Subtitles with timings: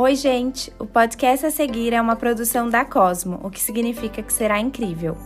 [0.00, 0.72] Oi, gente!
[0.78, 5.16] O podcast a seguir é uma produção da Cosmo, o que significa que será incrível.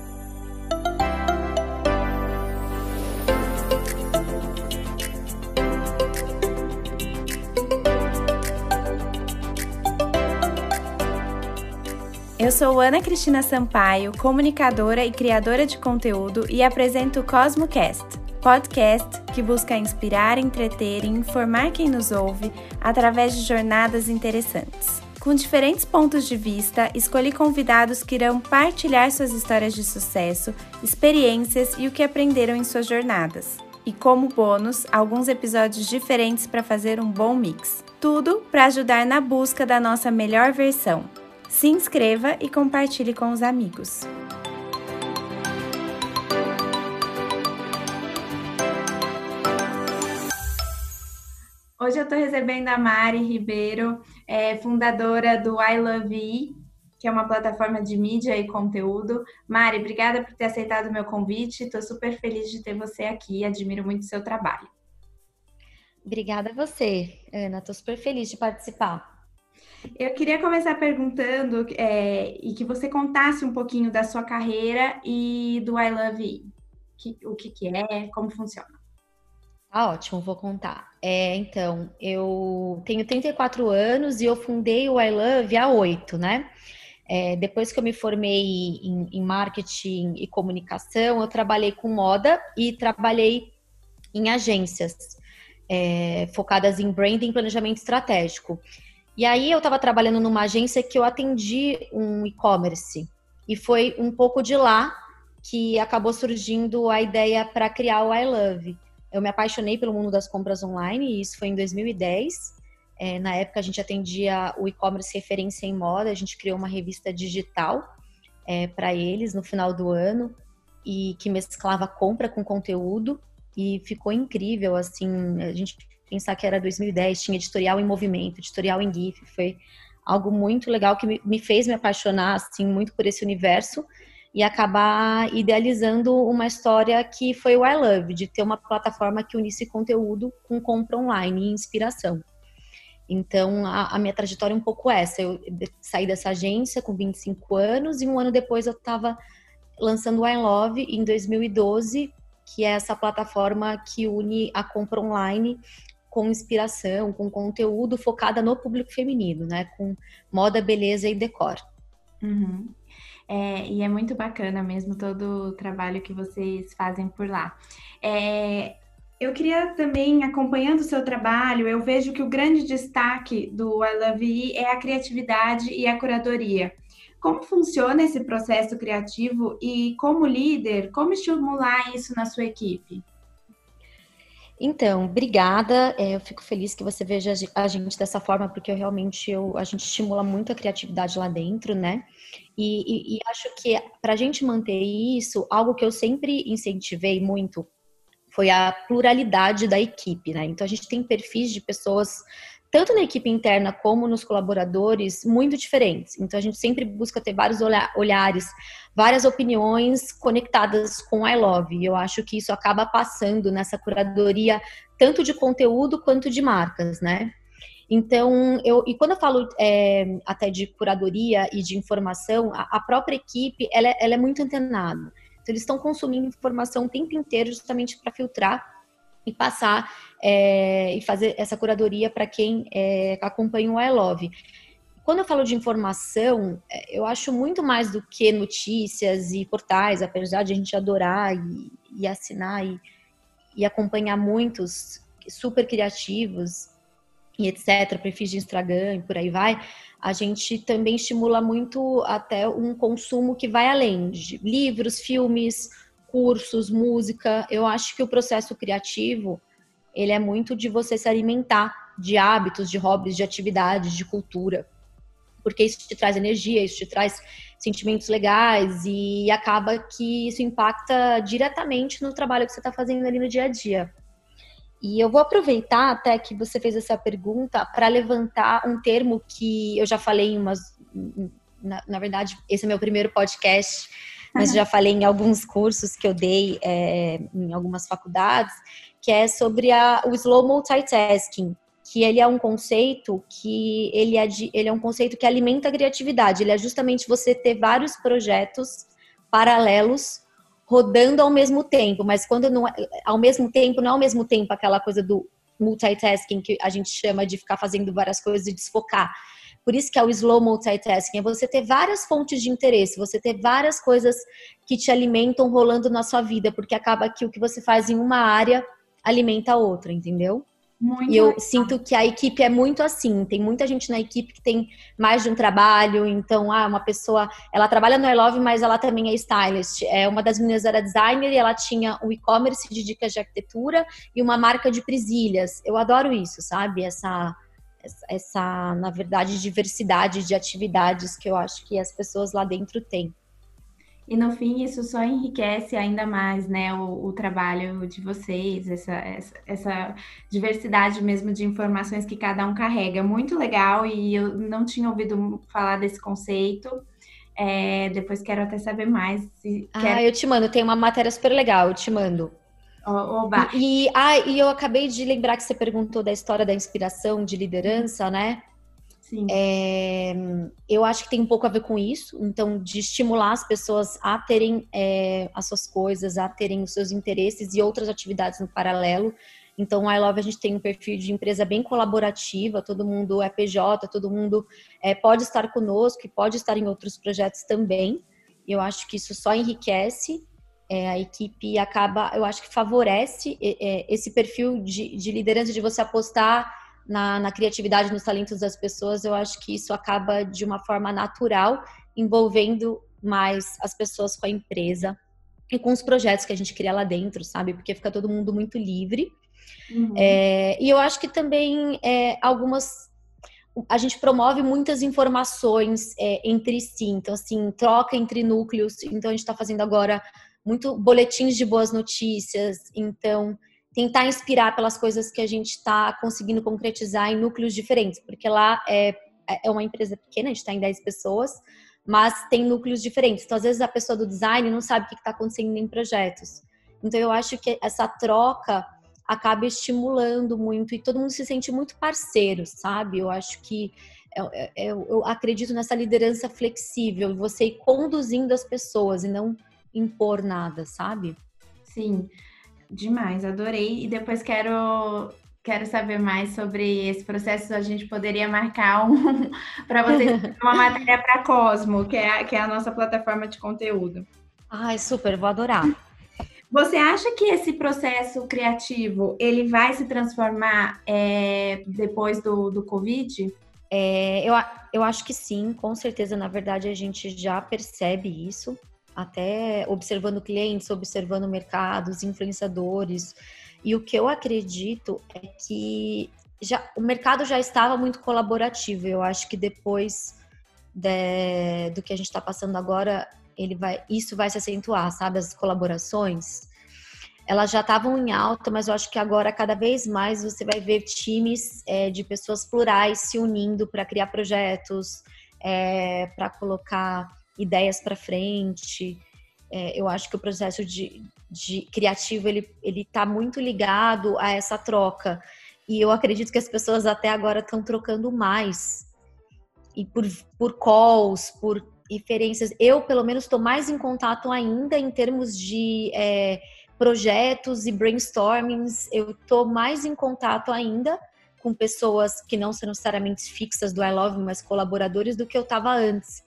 [12.39, 19.22] Eu sou Ana Cristina Sampaio, comunicadora e criadora de conteúdo e apresento o CosmoCast, podcast
[19.32, 25.00] que busca inspirar, entreter e informar quem nos ouve através de jornadas interessantes.
[25.20, 31.77] Com diferentes pontos de vista, escolhi convidados que irão partilhar suas histórias de sucesso, experiências
[31.78, 33.59] e o que aprenderam em suas jornadas.
[33.87, 37.84] E como bônus, alguns episódios diferentes para fazer um bom mix.
[38.01, 41.04] Tudo para ajudar na busca da nossa melhor versão.
[41.48, 44.01] Se inscreva e compartilhe com os amigos.
[51.92, 56.56] Hoje eu estou recebendo a Mari Ribeiro, é, fundadora do I Love E,
[56.98, 59.23] que é uma plataforma de mídia e conteúdo.
[59.46, 61.65] Mari, obrigada por ter aceitado o meu convite.
[61.65, 63.45] Estou super feliz de ter você aqui.
[63.45, 64.67] Admiro muito o seu trabalho.
[66.03, 67.59] Obrigada a você, Ana.
[67.59, 69.27] Estou super feliz de participar.
[69.98, 75.63] Eu queria começar perguntando é, e que você contasse um pouquinho da sua carreira e
[75.67, 76.53] do I Love You.
[76.97, 78.82] Que, o que, que é, como funciona.
[79.73, 80.91] Tá ótimo, vou contar.
[81.01, 86.51] É, então, eu tenho 34 anos e eu fundei o I Love há oito, né?
[87.09, 88.42] É, depois que eu me formei
[88.83, 93.51] em, em, marketing e comunicação, eu trabalhei com moda e trabalhei
[94.14, 95.17] em agências
[95.67, 98.61] é, focadas em branding e planejamento estratégico.
[99.17, 103.09] E aí eu estava trabalhando numa agência que eu atendi um e-commerce.
[103.48, 104.95] E foi um pouco de lá
[105.42, 108.77] que acabou surgindo a ideia para criar o I Love.
[109.13, 112.55] Eu me apaixonei pelo mundo das compras online e isso foi em 2010.
[112.99, 116.69] É, na época a gente atendia o e-commerce referência em moda, a gente criou uma
[116.69, 117.83] revista digital
[118.47, 120.35] é, para eles no final do ano
[120.85, 123.20] e que mesclava compra com conteúdo
[123.57, 125.42] e ficou incrível assim.
[125.42, 125.77] A gente
[126.09, 129.56] pensar que era 2010, tinha editorial em movimento, editorial em GIF, foi
[130.04, 133.84] algo muito legal que me fez me apaixonar assim muito por esse universo
[134.34, 139.37] e acabar idealizando uma história que foi o I Love, de ter uma plataforma que
[139.37, 142.22] unisse conteúdo com compra online e inspiração.
[143.09, 145.21] Então, a, a, minha trajetória é um pouco essa.
[145.21, 145.38] Eu
[145.82, 149.19] saí dessa agência com 25 anos e um ano depois eu estava
[149.78, 152.12] lançando o I Love em 2012,
[152.47, 155.60] que é essa plataforma que une a compra online
[156.09, 159.66] com inspiração, com conteúdo focada no público feminino, né?
[159.76, 159.97] Com
[160.31, 161.56] moda, beleza e decor.
[162.22, 162.69] Uhum.
[163.28, 167.56] É, e é muito bacana mesmo todo o trabalho que vocês fazem por lá.
[168.03, 168.77] É,
[169.21, 173.99] eu queria também, acompanhando o seu trabalho, eu vejo que o grande destaque do I
[173.99, 176.75] Love You é a criatividade e a curadoria.
[177.21, 183.00] Como funciona esse processo criativo e, como líder, como estimular isso na sua equipe?
[184.64, 185.92] Então, obrigada.
[185.98, 189.58] É, eu fico feliz que você veja a gente dessa forma, porque eu realmente eu,
[189.58, 192.04] a gente estimula muito a criatividade lá dentro, né?
[192.56, 197.20] E, e, e acho que para a gente manter isso, algo que eu sempre incentivei
[197.20, 197.66] muito
[198.30, 200.44] foi a pluralidade da equipe, né?
[200.44, 202.22] Então a gente tem perfis de pessoas
[202.72, 206.19] tanto na equipe interna como nos colaboradores, muito diferentes.
[206.19, 207.60] Então a gente sempre busca ter vários
[207.94, 208.50] olhares,
[208.97, 211.77] várias opiniões conectadas com I Love.
[211.77, 214.59] E eu acho que isso acaba passando nessa curadoria
[214.99, 217.31] tanto de conteúdo quanto de marcas, né?
[217.91, 222.81] Então, eu, e quando eu falo é, até de curadoria e de informação, a, a
[222.81, 225.12] própria equipe, ela, é, ela é muito antenada.
[225.43, 228.66] Então, eles estão consumindo informação o tempo inteiro justamente para filtrar
[229.27, 229.91] e passar
[230.22, 234.31] é, e fazer essa curadoria para quem é, acompanha o I Love.
[235.05, 240.00] Quando eu falo de informação, é, eu acho muito mais do que notícias e portais,
[240.00, 242.81] apesar de a gente adorar e, e assinar e,
[243.56, 246.71] e acompanhar muitos super criativos
[247.39, 249.60] e etc, perfis de Instagram e por aí vai,
[250.01, 255.71] a gente também estimula muito até um consumo que vai além de livros, filmes,
[256.09, 257.47] cursos, música.
[257.51, 259.41] Eu acho que o processo criativo,
[259.94, 264.67] ele é muito de você se alimentar de hábitos, de hobbies, de atividades, de cultura.
[265.43, 267.21] Porque isso te traz energia, isso te traz
[267.59, 273.19] sentimentos legais e acaba que isso impacta diretamente no trabalho que você está fazendo ali
[273.19, 273.93] no dia a dia.
[274.83, 279.79] E eu vou aproveitar até que você fez essa pergunta para levantar um termo que
[279.79, 280.77] eu já falei em umas.
[281.62, 283.89] Na, na verdade, esse é meu primeiro podcast
[284.34, 288.55] mas já falei em alguns cursos que eu dei é, em algumas faculdades,
[289.00, 294.26] que é sobre a, o slow multitasking, que ele é um conceito que ele é,
[294.26, 296.43] de, ele é um conceito que alimenta a criatividade.
[296.43, 298.87] Ele é justamente você ter vários projetos
[299.31, 300.23] paralelos
[300.64, 302.73] rodando ao mesmo tempo, mas quando não é,
[303.05, 305.29] ao mesmo tempo não é ao mesmo tempo aquela coisa do
[305.61, 309.12] multitasking que a gente chama de ficar fazendo várias coisas e desfocar.
[309.64, 313.20] Por isso que é o slow multitasking, é você ter várias fontes de interesse, você
[313.20, 314.17] ter várias coisas
[314.67, 317.94] que te alimentam rolando na sua vida, porque acaba que o que você faz em
[317.94, 318.64] uma área
[319.05, 320.44] alimenta a outra, entendeu?
[320.82, 321.41] Muito e eu legal.
[321.41, 323.25] sinto que a equipe é muito assim.
[323.25, 324.69] Tem muita gente na equipe que tem
[324.99, 326.05] mais de um trabalho.
[326.05, 329.82] Então, ah, uma pessoa, ela trabalha no I Love, mas ela também é stylist.
[329.85, 333.87] É, uma das meninas era designer e ela tinha um e-commerce de dicas de arquitetura
[334.15, 335.62] e uma marca de presilhas.
[335.65, 336.82] Eu adoro isso, sabe?
[336.82, 337.32] Essa,
[338.08, 343.12] essa, na verdade, diversidade de atividades que eu acho que as pessoas lá dentro têm.
[344.06, 348.93] E no fim, isso só enriquece ainda mais né, o, o trabalho de vocês, essa,
[348.93, 349.94] essa, essa,
[350.29, 353.02] diversidade mesmo de informações que cada um carrega.
[353.02, 356.82] Muito legal, e eu não tinha ouvido falar desse conceito.
[357.34, 359.26] É, depois quero até saber mais.
[359.73, 362.31] Ah, eu te mando, tem uma matéria super legal, eu te mando.
[362.84, 363.50] Oba.
[363.55, 367.37] E, ah, e eu acabei de lembrar que você perguntou da história da inspiração de
[367.37, 368.43] liderança, né?
[369.31, 370.14] É,
[370.67, 373.99] eu acho que tem um pouco a ver com isso, então, de estimular as pessoas
[374.00, 378.49] a terem é, as suas coisas, a terem os seus interesses e outras atividades no
[378.49, 379.14] paralelo.
[379.58, 383.20] Então, a I Love a gente tem um perfil de empresa bem colaborativa, todo mundo
[383.20, 384.46] é PJ, todo mundo
[384.82, 388.02] é, pode estar conosco e pode estar em outros projetos também.
[388.49, 390.26] Eu acho que isso só enriquece
[390.73, 395.61] é, a equipe acaba, eu acho que favorece é, esse perfil de, de liderança de
[395.61, 396.51] você apostar
[396.89, 400.91] na, na criatividade, nos talentos das pessoas, eu acho que isso acaba de uma forma
[400.91, 401.63] natural
[401.95, 404.99] envolvendo mais as pessoas com a empresa
[405.51, 407.53] e com os projetos que a gente cria lá dentro, sabe?
[407.53, 409.13] Porque fica todo mundo muito livre.
[409.71, 409.93] Uhum.
[409.95, 412.91] É, e eu acho que também é, algumas.
[413.69, 418.83] A gente promove muitas informações é, entre si, então, assim, troca entre núcleos.
[418.85, 420.03] Então, a gente está fazendo agora
[420.44, 422.59] muito boletins de boas notícias.
[422.75, 423.39] Então,
[423.75, 428.62] tentar inspirar pelas coisas que a gente está conseguindo concretizar em núcleos diferentes, porque lá
[428.69, 428.94] é,
[429.44, 431.33] é uma empresa pequena, a gente está em 10 pessoas,
[431.87, 433.25] mas tem núcleos diferentes.
[433.25, 436.43] Então, às vezes, a pessoa do design não sabe o que está acontecendo em projetos.
[436.83, 438.67] Então, eu acho que essa troca
[439.06, 442.99] acaba estimulando muito e todo mundo se sente muito parceiro, sabe?
[442.99, 443.73] Eu acho que
[444.17, 449.37] eu, eu, eu acredito nessa liderança flexível, você ir conduzindo as pessoas e não
[449.75, 451.17] impor nada, sabe?
[451.65, 452.09] Sim.
[452.71, 453.85] Demais, adorei.
[453.85, 455.11] E depois quero
[455.43, 457.53] quero saber mais sobre esse processo.
[457.53, 459.31] A gente poderia marcar um
[459.67, 464.07] para vocês uma matéria para Cosmo, que é, que é a nossa plataforma de conteúdo.
[464.49, 465.65] Ai, super, vou adorar.
[466.51, 473.33] Você acha que esse processo criativo ele vai se transformar é, depois do, do Covid?
[473.71, 474.35] É, eu,
[474.73, 476.15] eu acho que sim, com certeza.
[476.15, 478.57] Na verdade, a gente já percebe isso
[478.94, 483.15] até observando clientes, observando mercados, influenciadores.
[483.65, 486.11] E o que eu acredito é que
[486.41, 488.87] já, o mercado já estava muito colaborativo.
[488.87, 490.17] Eu acho que depois
[490.75, 495.19] de, do que a gente está passando agora, ele vai, isso vai se acentuar, sabe?
[495.19, 496.50] As colaborações.
[497.27, 500.61] Elas já estavam em alta, mas eu acho que agora, cada vez mais, você vai
[500.61, 505.05] ver times é, de pessoas plurais se unindo para criar projetos,
[505.41, 508.98] é, para colocar ideias para frente.
[509.51, 514.30] É, eu acho que o processo de, de criativo ele ele está muito ligado a
[514.30, 515.22] essa troca
[515.68, 518.86] e eu acredito que as pessoas até agora estão trocando mais
[519.76, 520.06] e por
[520.38, 522.50] por calls, por referências.
[522.58, 526.40] Eu pelo menos estou mais em contato ainda em termos de é,
[526.78, 528.88] projetos e brainstormings.
[528.90, 530.98] Eu estou mais em contato ainda
[531.42, 535.42] com pessoas que não são necessariamente fixas do I Love, mas colaboradores do que eu
[535.42, 536.22] estava antes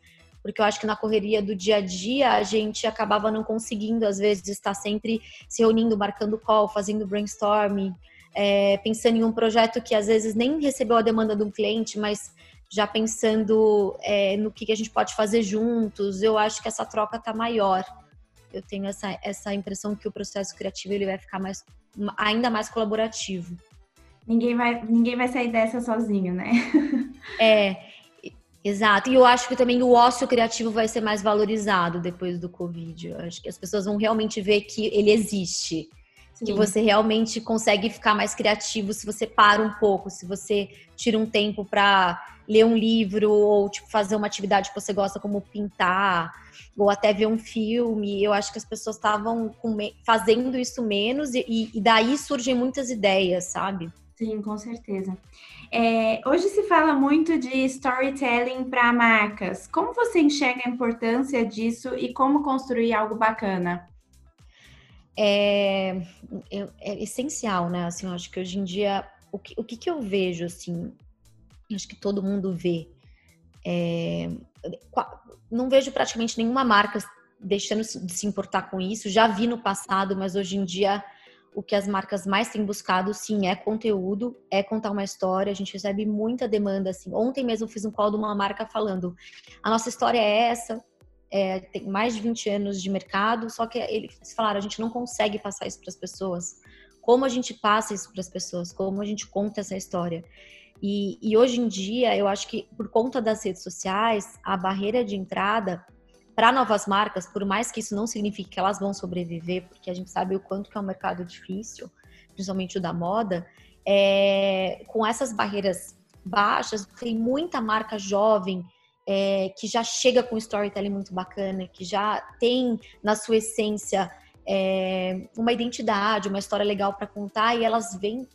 [0.46, 4.06] porque eu acho que na correria do dia a dia a gente acabava não conseguindo,
[4.06, 7.96] às vezes, estar sempre se reunindo, marcando call, fazendo brainstorming,
[8.36, 11.98] é, pensando em um projeto que às vezes nem recebeu a demanda de um cliente,
[11.98, 12.32] mas
[12.72, 16.22] já pensando é, no que, que a gente pode fazer juntos.
[16.22, 17.84] Eu acho que essa troca está maior.
[18.54, 21.66] Eu tenho essa, essa impressão que o processo criativo ele vai ficar mais,
[22.18, 23.58] ainda mais colaborativo.
[24.28, 26.52] Ninguém vai, ninguém vai sair dessa sozinho, né?
[27.42, 27.95] É.
[28.66, 29.12] Exato.
[29.12, 33.10] E eu acho que também o ócio criativo vai ser mais valorizado depois do Covid.
[33.10, 35.88] Eu acho que as pessoas vão realmente ver que ele existe.
[36.34, 36.46] Sim.
[36.46, 41.16] Que você realmente consegue ficar mais criativo se você para um pouco, se você tira
[41.16, 42.20] um tempo para
[42.50, 46.34] ler um livro ou tipo fazer uma atividade que você gosta como pintar
[46.76, 48.24] ou até ver um filme.
[48.24, 49.56] Eu acho que as pessoas estavam
[50.04, 53.94] fazendo isso menos e, e daí surgem muitas ideias, sabe?
[54.16, 55.18] Sim, com certeza.
[55.70, 59.68] É, hoje se fala muito de storytelling para marcas.
[59.68, 63.90] Como você enxerga a importância disso e como construir algo bacana?
[65.18, 65.98] É,
[66.50, 67.86] é, é essencial, né?
[67.86, 70.94] Assim, eu acho que hoje em dia, o que, o que, que eu vejo, assim,
[71.74, 72.88] acho que todo mundo vê.
[73.66, 74.30] É,
[75.52, 77.00] não vejo praticamente nenhuma marca
[77.38, 79.10] deixando de se importar com isso.
[79.10, 81.04] Já vi no passado, mas hoje em dia
[81.56, 85.52] o que as marcas mais têm buscado, sim, é conteúdo, é contar uma história.
[85.52, 87.14] A gente recebe muita demanda, assim.
[87.14, 89.16] Ontem mesmo fiz um call de uma marca falando:
[89.64, 90.84] a nossa história é essa,
[91.32, 94.90] é, tem mais de 20 anos de mercado, só que eles falaram: a gente não
[94.90, 96.60] consegue passar isso para as pessoas.
[97.02, 98.74] Como a gente passa isso para as pessoas?
[98.74, 100.26] Como a gente conta essa história?
[100.84, 105.06] E, e hoje em dia, eu acho que por conta das redes sociais, a barreira
[105.06, 105.86] de entrada
[106.36, 109.94] para novas marcas, por mais que isso não signifique que elas vão sobreviver, porque a
[109.94, 111.90] gente sabe o quanto que é um mercado difícil,
[112.34, 113.48] principalmente o da moda,
[113.88, 118.66] é, com essas barreiras baixas, tem muita marca jovem
[119.08, 124.12] é, que já chega com storytelling muito bacana, que já tem na sua essência
[124.48, 128.28] é, uma identidade, uma história legal para contar e elas vêm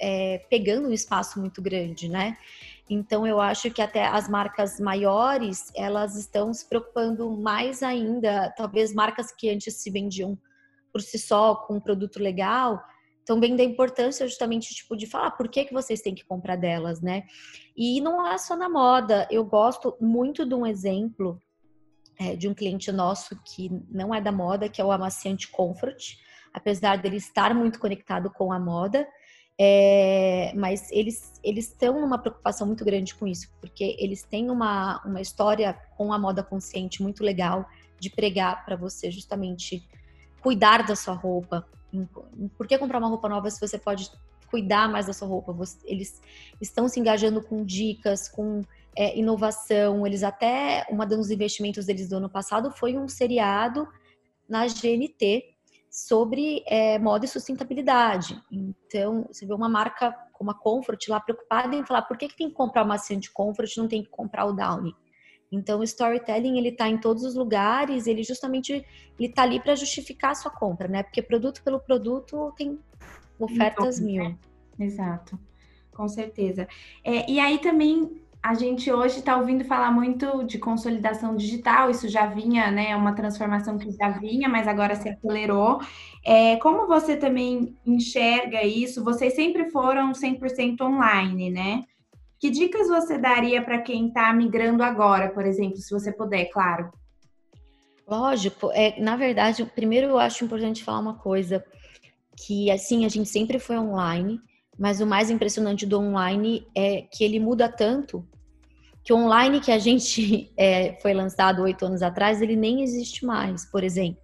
[0.00, 2.36] é, pegando um espaço muito grande, né?
[2.88, 8.92] Então eu acho que até as marcas maiores, elas estão se preocupando mais ainda, talvez
[8.92, 10.38] marcas que antes se vendiam
[10.92, 12.82] por si só com um produto legal,
[13.18, 16.56] estão vendo a importância justamente tipo de falar por que que vocês têm que comprar
[16.56, 17.24] delas, né?
[17.74, 19.26] E não é só na moda.
[19.30, 21.40] Eu gosto muito de um exemplo
[22.18, 26.16] é, de um cliente nosso que não é da moda, que é o Amaciante Comfort,
[26.52, 29.06] apesar dele estar muito conectado com a moda.
[29.58, 35.00] É, mas eles eles estão numa preocupação muito grande com isso, porque eles têm uma,
[35.04, 37.68] uma história com a moda consciente muito legal
[38.00, 39.86] de pregar para você justamente
[40.40, 41.66] cuidar da sua roupa.
[42.56, 44.10] Por que comprar uma roupa nova se você pode
[44.50, 45.54] cuidar mais da sua roupa?
[45.84, 46.20] Eles
[46.60, 48.62] estão se engajando com dicas, com
[48.96, 50.06] é, inovação.
[50.06, 53.86] Eles até uma dos investimentos deles do ano passado foi um seriado
[54.48, 55.53] na GNT
[55.94, 58.42] sobre é, moda e sustentabilidade.
[58.50, 62.36] Então, você vê uma marca como a Comfort lá preocupada em falar por que, que
[62.36, 64.92] tem que comprar uma maciante Comfort e não tem que comprar o Downy.
[65.52, 68.84] Então, o storytelling ele está em todos os lugares, ele justamente ele
[69.28, 71.04] está ali para justificar a sua compra, né?
[71.04, 72.76] Porque produto pelo produto tem
[73.38, 74.38] ofertas então, mil.
[74.76, 75.38] Exato,
[75.92, 76.66] com certeza.
[77.04, 82.06] É, e aí também a gente hoje está ouvindo falar muito de consolidação digital, isso
[82.10, 82.94] já vinha, né?
[82.94, 85.80] Uma transformação que já vinha, mas agora se acelerou.
[86.22, 89.02] É, como você também enxerga isso?
[89.02, 91.84] Vocês sempre foram 100% online, né?
[92.38, 96.92] Que dicas você daria para quem está migrando agora, por exemplo, se você puder, claro?
[98.06, 101.64] Lógico, é, na verdade, primeiro eu acho importante falar uma coisa,
[102.36, 104.38] que assim, a gente sempre foi online,
[104.78, 108.22] mas o mais impressionante do online é que ele muda tanto
[109.04, 113.24] que o online que a gente é, foi lançado oito anos atrás, ele nem existe
[113.24, 114.22] mais, por exemplo.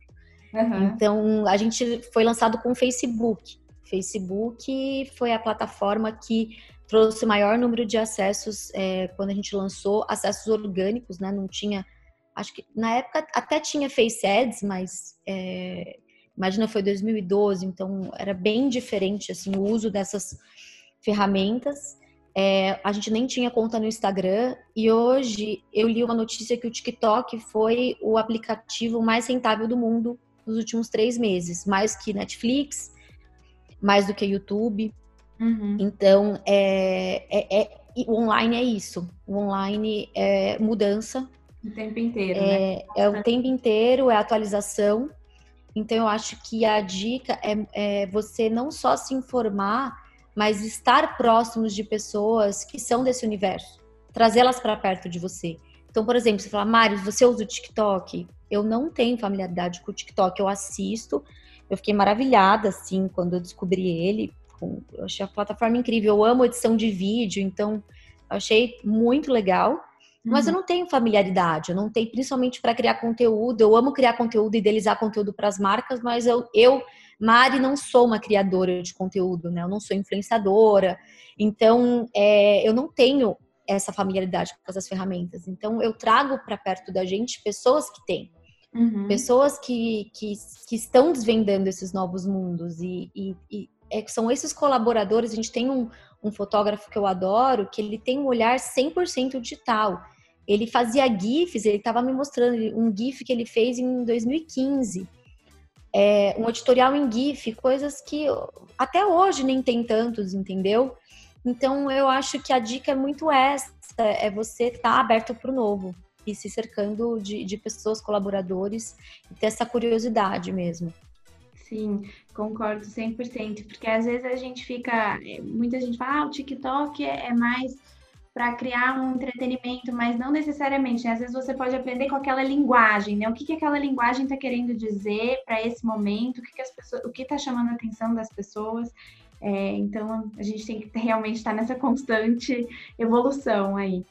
[0.52, 0.84] Uhum.
[0.88, 3.60] Então, a gente foi lançado com o Facebook.
[3.84, 6.56] Facebook foi a plataforma que
[6.88, 11.30] trouxe o maior número de acessos é, quando a gente lançou, acessos orgânicos, né?
[11.30, 11.87] Não tinha,
[12.34, 15.99] acho que na época até tinha Face Ads, mas é,
[16.37, 20.37] imagina foi 2012, então era bem diferente assim o uso dessas
[21.00, 21.96] ferramentas.
[22.34, 26.66] É, a gente nem tinha conta no Instagram e hoje eu li uma notícia que
[26.66, 32.12] o TikTok foi o aplicativo mais rentável do mundo nos últimos três meses, mais que
[32.12, 32.92] Netflix,
[33.80, 34.94] mais do que YouTube.
[35.40, 35.76] Uhum.
[35.80, 37.70] Então, é, é, é,
[38.06, 39.08] o online é isso.
[39.26, 41.28] O online é mudança.
[41.64, 42.82] O tempo inteiro, é, né?
[42.96, 45.10] É o tempo inteiro, é atualização.
[45.75, 50.00] Então, eu acho que a dica é, é você não só se informar
[50.34, 53.80] mas estar próximos de pessoas que são desse universo,
[54.12, 55.56] trazê-las para perto de você.
[55.90, 58.26] Então, por exemplo, você fala, Mário, você usa o TikTok?
[58.50, 61.22] Eu não tenho familiaridade com o TikTok, eu assisto,
[61.68, 64.32] eu fiquei maravilhada, assim, quando eu descobri ele.
[64.92, 67.82] Eu achei a plataforma incrível, eu amo edição de vídeo, então
[68.30, 69.80] eu achei muito legal.
[70.22, 70.52] Mas uhum.
[70.52, 73.60] eu não tenho familiaridade, eu não tenho, principalmente para criar conteúdo.
[73.62, 76.82] Eu amo criar conteúdo, idealizar conteúdo para as marcas, mas eu, eu
[77.21, 79.62] Mari, não sou uma criadora de conteúdo, né?
[79.62, 80.99] Eu não sou influenciadora.
[81.39, 83.37] Então, é, eu não tenho
[83.69, 85.47] essa familiaridade com essas ferramentas.
[85.47, 88.33] Então, eu trago para perto da gente pessoas que têm.
[88.75, 89.07] Uhum.
[89.07, 90.33] Pessoas que, que,
[90.67, 92.81] que, estão desvendando esses novos mundos.
[92.81, 95.33] E, e, e é, são esses colaboradores.
[95.33, 95.91] A gente tem um,
[96.23, 100.00] um fotógrafo que eu adoro, que ele tem um olhar 100% digital.
[100.49, 105.07] Ele fazia GIFs, ele estava me mostrando um GIF que ele fez em 2015
[105.92, 108.26] é, um editorial em GIF, coisas que
[108.78, 110.97] até hoje nem tem tantos, entendeu?
[111.44, 115.50] Então eu acho que a dica é muito essa, é você estar tá aberto para
[115.50, 115.94] o novo
[116.26, 118.97] e se cercando de, de pessoas, colaboradores,
[119.30, 120.92] e ter essa curiosidade mesmo.
[121.54, 122.02] Sim,
[122.35, 127.04] concordo 100%, porque às vezes a gente fica, é, muita gente fala, ah, o TikTok
[127.04, 127.76] é, é mais
[128.40, 131.04] para criar um entretenimento, mas não necessariamente.
[131.04, 131.12] Né?
[131.12, 133.28] Às vezes você pode aprender com aquela linguagem, né?
[133.28, 136.70] O que, que aquela linguagem está querendo dizer para esse momento, o que, que as
[136.70, 138.90] pessoas, o que está chamando a atenção das pessoas.
[139.42, 142.66] É, então a gente tem que realmente estar tá nessa constante
[142.99, 144.06] evolução aí.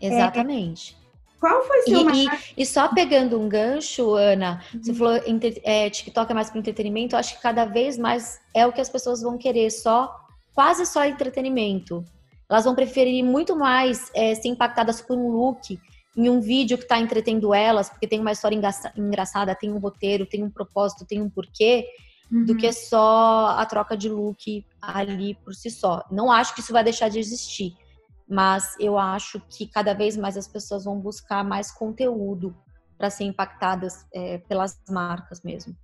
[0.00, 0.96] Exatamente.
[0.96, 2.38] É, qual foi seu e, maior...
[2.56, 4.82] e, e, só pegando um gancho, Ana, uhum.
[4.82, 5.20] você falou
[5.64, 8.80] é, TikTok é mais para entretenimento, eu acho que cada vez mais é o que
[8.80, 10.18] as pessoas vão querer, só
[10.54, 12.02] quase só entretenimento.
[12.50, 15.78] Elas vão preferir muito mais é, ser impactadas por um look
[16.16, 18.60] em um vídeo que está entretendo elas, porque tem uma história
[18.96, 21.86] engraçada, tem um roteiro, tem um propósito, tem um porquê,
[22.30, 22.44] uhum.
[22.44, 26.04] do que só a troca de look ali por si só.
[26.10, 27.76] Não acho que isso vai deixar de existir,
[28.28, 32.56] mas eu acho que cada vez mais as pessoas vão buscar mais conteúdo
[32.98, 35.74] para ser impactadas é, pelas marcas mesmo.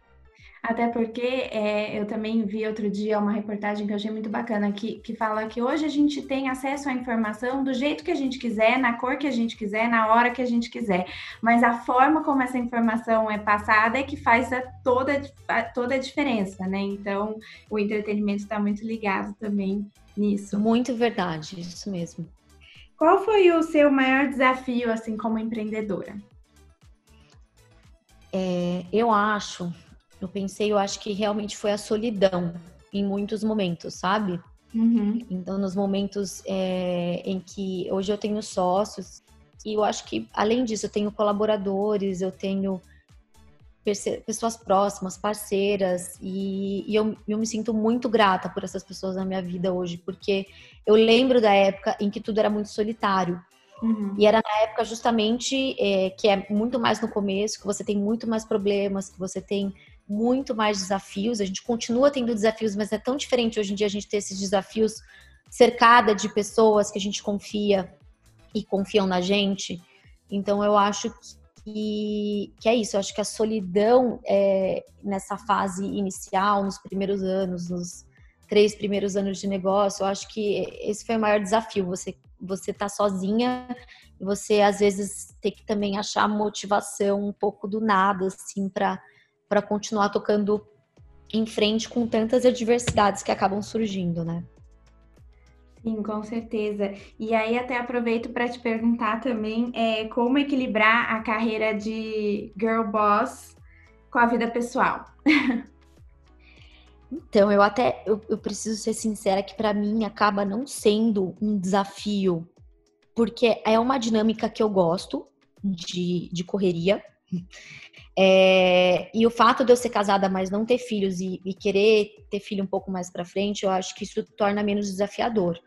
[0.68, 1.20] Até porque
[1.52, 5.14] é, eu também vi outro dia uma reportagem que eu achei muito bacana, que, que
[5.14, 8.76] fala que hoje a gente tem acesso à informação do jeito que a gente quiser,
[8.76, 11.06] na cor que a gente quiser, na hora que a gente quiser.
[11.40, 15.94] Mas a forma como essa informação é passada é que faz a toda, a, toda
[15.94, 16.80] a diferença, né?
[16.80, 17.38] Então,
[17.70, 20.58] o entretenimento está muito ligado também nisso.
[20.58, 22.26] Muito verdade, isso mesmo.
[22.98, 26.16] Qual foi o seu maior desafio, assim, como empreendedora?
[28.32, 29.72] É, eu acho
[30.20, 32.54] eu pensei, eu acho que realmente foi a solidão
[32.92, 34.40] em muitos momentos, sabe?
[34.74, 35.24] Uhum.
[35.30, 39.22] Então, nos momentos é, em que hoje eu tenho sócios,
[39.64, 42.80] e eu acho que, além disso, eu tenho colaboradores, eu tenho
[44.26, 49.24] pessoas próximas, parceiras, e, e eu, eu, me sinto muito grata por essas pessoas na
[49.24, 50.46] minha vida hoje, porque
[50.84, 53.40] eu lembro da época em que tudo era muito solitário.
[53.82, 54.14] Uhum.
[54.18, 57.96] E era na época justamente é, que é muito mais no começo, que você tem
[57.96, 59.72] muito mais problemas, que você tem
[60.08, 61.40] muito mais desafios.
[61.40, 64.18] A gente continua tendo desafios, mas é tão diferente hoje em dia a gente ter
[64.18, 65.02] esses desafios
[65.50, 67.92] cercada de pessoas que a gente confia
[68.54, 69.82] e confiam na gente.
[70.30, 71.12] Então eu acho
[71.64, 72.96] que, que é isso.
[72.96, 78.06] Eu acho que a solidão é, nessa fase inicial, nos primeiros anos, nos
[78.48, 81.86] três primeiros anos de negócio, eu acho que esse foi o maior desafio.
[81.86, 83.66] Você você tá sozinha
[84.20, 89.00] e você às vezes tem que também achar motivação um pouco do nada, assim, para
[89.48, 90.66] para continuar tocando
[91.32, 94.44] em frente com tantas adversidades que acabam surgindo, né?
[95.82, 96.94] Sim, com certeza.
[97.18, 102.84] E aí até aproveito para te perguntar também é, como equilibrar a carreira de girl
[102.84, 103.56] boss
[104.10, 105.04] com a vida pessoal.
[107.10, 111.56] Então, eu até eu, eu preciso ser sincera que para mim acaba não sendo um
[111.56, 112.48] desafio,
[113.14, 115.26] porque é uma dinâmica que eu gosto
[115.62, 117.02] de, de correria.
[118.18, 122.26] É, e o fato de eu ser casada, mas não ter filhos e, e querer
[122.30, 125.60] ter filho um pouco mais para frente, eu acho que isso torna menos desafiador.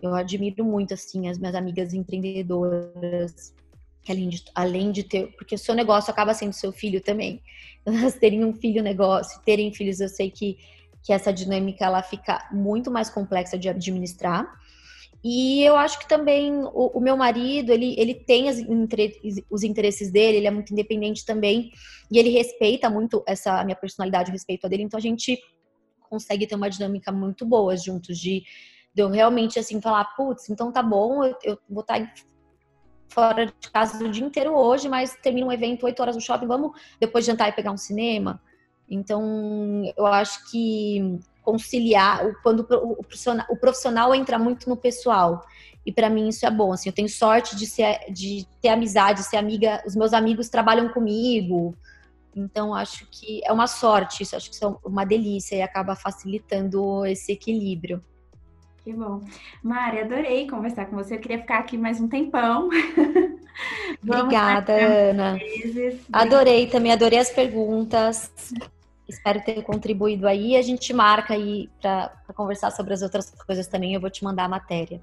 [0.00, 3.54] Eu admiro muito, assim, as minhas amigas empreendedoras,
[4.02, 7.42] que além de, além de ter, porque o seu negócio acaba sendo seu filho também.
[7.84, 10.56] Elas terem um filho negócio, terem filhos, eu sei que,
[11.02, 14.46] que essa dinâmica ela fica muito mais complexa de administrar.
[15.24, 18.58] E eu acho que também o, o meu marido, ele, ele tem as,
[19.48, 21.70] os interesses dele, ele é muito independente também,
[22.10, 25.38] e ele respeita muito essa minha personalidade, o respeito a dele, então a gente
[26.10, 28.42] consegue ter uma dinâmica muito boa juntos, de,
[28.92, 32.12] de eu realmente assim falar, putz, então tá bom, eu, eu vou estar tá
[33.08, 36.46] fora de casa o dia inteiro hoje, mas termina um evento, oito horas no shopping,
[36.46, 38.42] vamos depois jantar e pegar um cinema.
[38.88, 45.44] Então, eu acho que conciliar quando o profissional, o profissional entra muito no pessoal.
[45.84, 46.72] E para mim isso é bom.
[46.72, 49.82] Assim, eu tenho sorte de, ser, de ter amizade, ser amiga.
[49.86, 51.76] Os meus amigos trabalham comigo.
[52.34, 54.22] Então acho que é uma sorte.
[54.22, 58.02] Isso acho que é uma delícia e acaba facilitando esse equilíbrio.
[58.84, 59.22] Que bom.
[59.62, 61.14] Mari, adorei conversar com você.
[61.14, 62.68] Eu queria ficar aqui mais um tempão.
[64.02, 65.38] Obrigada, Ana.
[66.12, 68.32] Adorei também, adorei as perguntas.
[69.08, 70.56] Espero ter contribuído aí.
[70.56, 73.94] A gente marca aí para conversar sobre as outras coisas também.
[73.94, 75.00] Eu vou te mandar a matéria.